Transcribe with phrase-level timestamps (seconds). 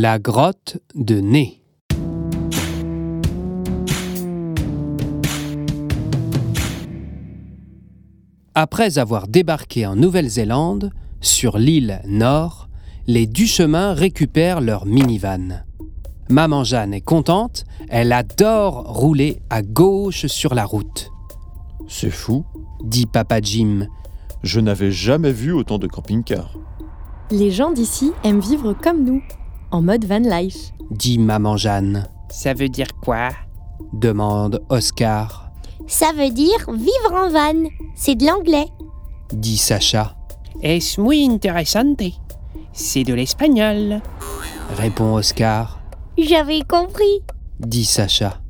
[0.00, 1.60] La grotte de Nez.
[8.54, 12.68] Après avoir débarqué en Nouvelle-Zélande, sur l'île Nord,
[13.08, 15.64] les Duchemin récupèrent leur minivan.
[16.30, 21.10] Maman Jeanne est contente, elle adore rouler à gauche sur la route.
[21.88, 22.44] C'est fou,
[22.84, 23.88] Dit Papa Jim,
[24.44, 26.56] je n'avais jamais vu autant de camping-cars.
[27.32, 29.22] Les gens d'ici aiment vivre comme nous,
[29.70, 30.72] en mode van life.
[30.90, 33.30] dit Maman Jeanne, Ça veut dire quoi?
[33.92, 35.50] Demande Oscar,
[35.86, 37.68] Ça veut dire vivre en van.
[37.94, 38.66] C'est de l'anglais.
[39.32, 40.14] dit Sacha,
[40.62, 42.02] Es muy interesante?
[42.72, 44.00] C'est de l'espagnol.
[44.76, 45.80] répond Oscar,
[46.16, 47.22] J'avais compris.
[47.60, 48.40] dit Sacha,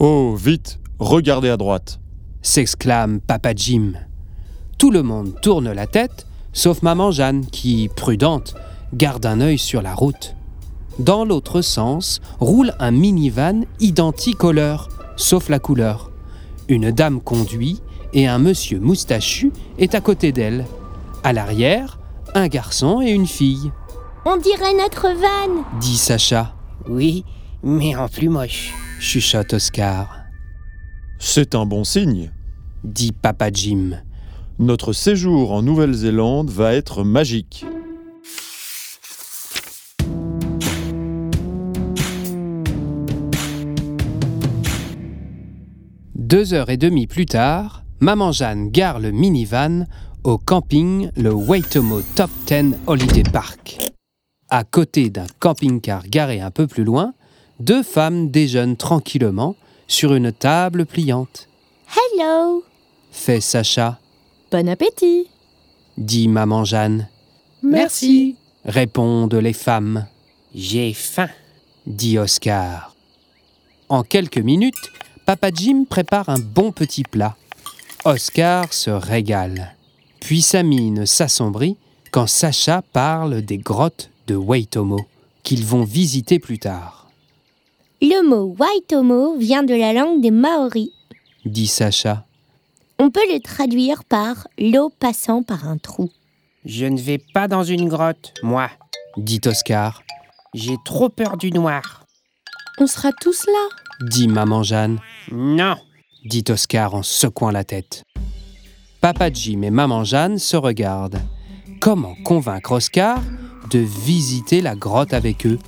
[0.00, 1.98] Oh, vite, regardez à droite.
[2.42, 3.92] s'exclame Papa Jim.
[4.78, 8.54] Tout le monde tourne la tête, sauf Maman Jeanne qui, prudente,
[8.94, 10.34] garde un œil sur la route.
[10.98, 16.10] Dans l'autre sens roule un minivan identique au leur, sauf la couleur.
[16.68, 17.80] Une dame conduit
[18.12, 20.64] et un monsieur moustachu est à côté d'elle.
[21.24, 21.98] À l'arrière,
[22.34, 23.72] un garçon et une fille,
[24.24, 25.64] On dirait notre van.
[25.80, 26.54] dit Sacha,
[26.88, 27.24] Oui,
[27.62, 28.72] mais en plus moche.
[29.00, 30.16] chuchote Oscar,
[31.18, 32.30] C'est un bon signe.
[32.84, 34.00] dit Papa Jim.
[34.60, 37.66] Notre séjour en Nouvelle-Zélande va être magique.
[46.34, 49.86] Deux heures et demie plus tard, Maman Jeanne gare le minivan
[50.24, 53.78] au camping le Waitomo Top 10 Holiday Park.
[54.50, 57.14] À côté d'un camping-car garé un peu plus loin,
[57.60, 59.54] deux femmes déjeunent tranquillement
[59.86, 61.48] sur une table pliante.
[61.94, 62.64] Hello.
[63.12, 64.00] Fait Sacha,
[64.50, 65.28] Bon appétit
[65.96, 67.08] dit Maman Jeanne.
[67.62, 68.34] Merci.
[68.64, 70.08] Répondent les femmes,
[70.52, 71.28] J'ai faim.
[71.86, 72.92] dit Oscar.
[73.88, 74.90] En quelques minutes,
[75.26, 77.36] Papa Jim prépare un bon petit plat.
[78.04, 79.74] Oscar se régale.
[80.20, 81.76] Puis sa mine s'assombrit
[82.10, 85.00] quand Sacha parle des grottes de Waitomo
[85.42, 87.06] qu'ils vont visiter plus tard,
[88.00, 90.90] Le mot Waitomo vient de la langue des Maoris.
[91.44, 92.24] dit Sacha.
[92.98, 96.10] On peut le traduire par l'eau passant par un trou.
[96.64, 98.70] Je ne vais pas dans une grotte, moi.
[99.16, 100.02] dit Oscar,
[100.54, 102.04] J'ai trop peur du noir.
[102.78, 103.68] On sera tous là
[104.00, 104.98] dit Maman Jeanne,
[105.32, 105.76] Non.
[106.24, 108.04] dit Oscar en secouant la tête.
[109.00, 111.20] Papa Jim et Maman Jeanne se regardent.
[111.80, 113.20] Comment convaincre Oscar
[113.70, 115.58] de visiter la grotte avec eux?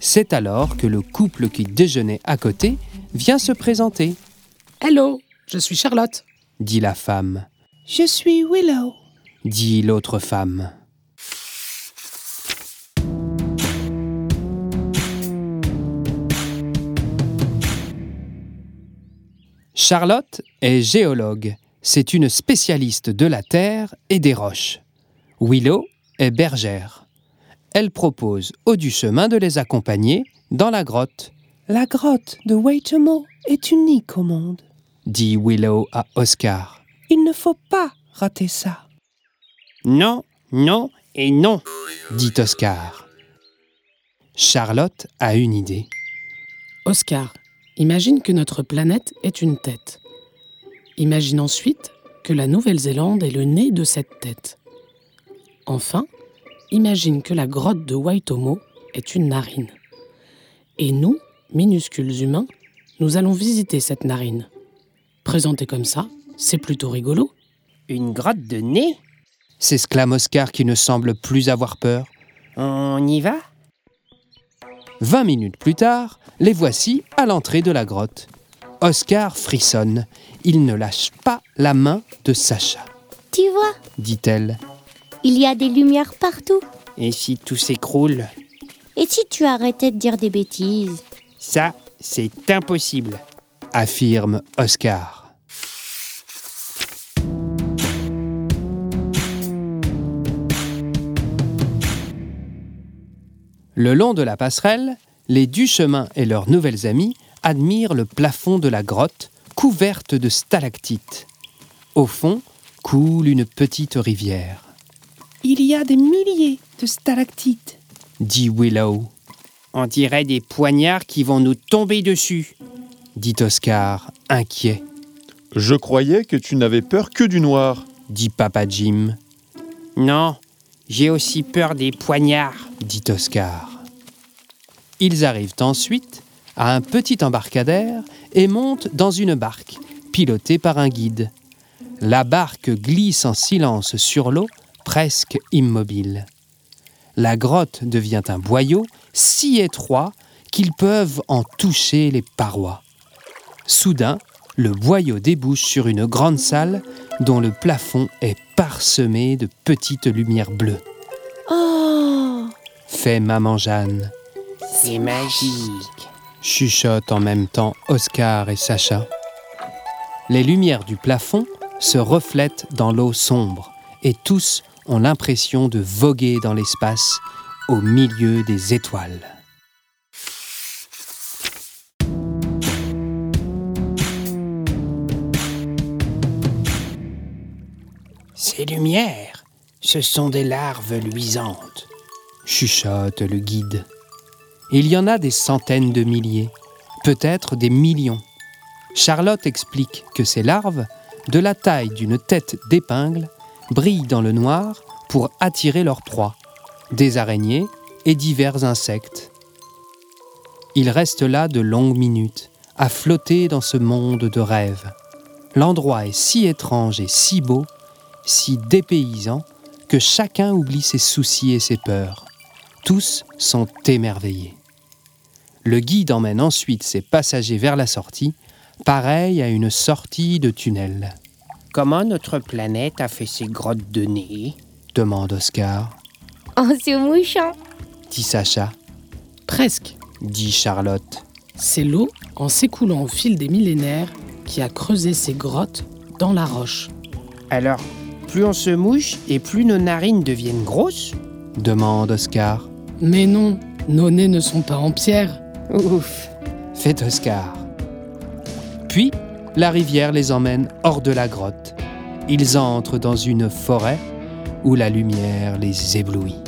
[0.00, 2.78] C'est alors que le couple qui déjeunait à côté
[3.14, 4.14] vient se présenter,
[4.80, 6.24] Hello, je suis Charlotte.
[6.58, 7.46] dit la femme,
[7.86, 8.94] Je suis Willow.
[9.44, 10.70] dit l'autre femme.
[19.90, 21.56] Charlotte est géologue.
[21.82, 24.78] C'est une spécialiste de la terre et des roches.
[25.40, 25.84] Willow
[26.20, 27.06] est bergère.
[27.74, 31.32] Elle propose au du chemin de les accompagner dans la grotte,
[31.66, 34.62] La grotte de Waitomo est unique au monde.
[35.06, 36.84] dit Willow à Oscar.
[37.10, 38.86] Il ne faut pas rater ça.
[39.84, 40.22] Non,
[40.52, 41.62] non et non.
[42.12, 43.08] dit Oscar.
[44.36, 45.88] Charlotte a une idée.
[46.86, 47.34] Oscar,
[47.76, 50.00] imagine que notre planète est une tête.
[50.96, 51.92] Imagine ensuite
[52.24, 54.58] que la Nouvelle-Zélande est le nez de cette tête.
[55.66, 56.04] Enfin,
[56.70, 58.58] imagine que la grotte de Waitomo
[58.94, 59.70] est une narine.
[60.78, 61.18] Et nous,
[61.52, 62.46] minuscules humains,
[62.98, 64.48] nous allons visiter cette narine.
[65.24, 67.32] Présenté comme ça, c'est plutôt rigolo.
[67.88, 68.96] Une grotte de nez?
[69.58, 72.06] S'exclame Oscar qui ne semble plus avoir peur.
[72.56, 73.36] On y va?
[75.00, 78.28] Vingt minutes plus tard, les voici à l'entrée de la grotte.
[78.80, 80.06] Oscar frissonne.
[80.44, 82.80] Il ne lâche pas la main de Sacha,
[83.30, 84.58] Tu vois, dit-elle.
[85.22, 86.60] il y a des lumières partout.
[86.96, 88.26] Et si tout s'écroule?
[88.96, 91.02] Et si tu arrêtais de dire des bêtises?
[91.38, 93.18] Ça, c'est impossible.
[93.72, 95.29] affirme Oscar.
[103.82, 104.98] Le long de la passerelle,
[105.28, 111.26] les Duchemin et leurs nouvelles amies admirent le plafond de la grotte couverte de stalactites.
[111.94, 112.42] Au fond
[112.82, 114.62] coule une petite rivière,
[115.44, 117.78] Il y a des milliers de stalactites.
[118.20, 119.08] dit Willow,
[119.72, 122.56] On dirait des poignards qui vont nous tomber dessus.
[123.16, 124.82] dit Oscar, inquiet,
[125.56, 127.86] Je croyais que tu n'avais peur que du noir.
[128.10, 129.16] dit Papa Jim,
[129.96, 130.36] Non,
[130.90, 133.69] J'ai aussi peur des poignards, dit Oscar.
[135.00, 136.22] Ils arrivent ensuite
[136.56, 138.02] à un petit embarcadère
[138.34, 139.76] et montent dans une barque,
[140.12, 141.30] pilotée par un guide.
[142.00, 144.46] La barque glisse en silence sur l'eau,
[144.84, 146.26] presque immobile.
[147.16, 150.12] La grotte devient un boyau si étroit
[150.52, 152.82] qu'ils peuvent en toucher les parois.
[153.66, 154.18] Soudain,
[154.56, 156.82] le boyau débouche sur une grande salle
[157.20, 160.80] dont le plafond est parsemé de petites lumières bleues.
[161.50, 162.46] Oh
[162.86, 164.10] Fait maman Jeanne.
[164.82, 166.08] C'est magique.
[166.40, 169.06] chuchotent en même temps Oscar et Sacha.
[170.30, 171.44] Les lumières du plafond
[171.80, 173.72] se reflètent dans l'eau sombre
[174.02, 177.18] et tous ont l'impression de voguer dans l'espace
[177.68, 179.20] au milieu des étoiles.
[188.34, 189.44] Ces lumières,
[189.82, 191.86] ce sont des larves luisantes.
[192.46, 193.84] chuchote le guide.
[194.72, 196.48] Il y en a des centaines de milliers,
[197.02, 198.20] peut-être des millions.
[198.94, 200.86] Charlotte explique que ces larves,
[201.28, 203.28] de la taille d'une tête d'épingle,
[203.72, 206.36] brillent dans le noir pour attirer leur proie,
[206.92, 207.66] des araignées
[208.04, 209.32] et divers insectes.
[210.76, 214.92] Ils restent là de longues minutes, à flotter dans ce monde de rêves.
[215.56, 217.64] L'endroit est si étrange et si beau,
[218.24, 219.42] si dépaysant,
[219.88, 222.24] que chacun oublie ses soucis et ses peurs.
[222.84, 224.54] Tous sont émerveillés.
[225.64, 228.32] Le guide emmène ensuite ses passagers vers la sortie,
[228.84, 231.14] pareil à une sortie de tunnel.
[231.72, 234.54] Comment notre planète a fait ses grottes de nez?
[234.94, 235.90] demande Oscar,
[236.56, 237.52] En se mouchant.
[238.10, 238.72] dit Sacha,
[239.46, 239.96] Presque.
[240.22, 241.22] dit Charlotte.
[241.54, 244.08] C'est l'eau, en s'écoulant au fil des millénaires,
[244.46, 245.84] qui a creusé ces grottes
[246.18, 246.88] dans la roche.
[247.50, 247.80] Alors,
[248.28, 251.12] plus on se mouche et plus nos narines deviennent grosses?
[251.58, 252.68] Demande Oscar.
[253.00, 255.40] Mais non, nos nez ne sont pas en pierre.
[255.72, 256.28] Ouf
[256.74, 257.54] fait Oscar.
[258.88, 259.12] Puis,
[259.54, 261.74] la rivière les emmène hors de la grotte.
[262.28, 263.98] Ils entrent dans une forêt
[264.64, 266.38] où la lumière les éblouit.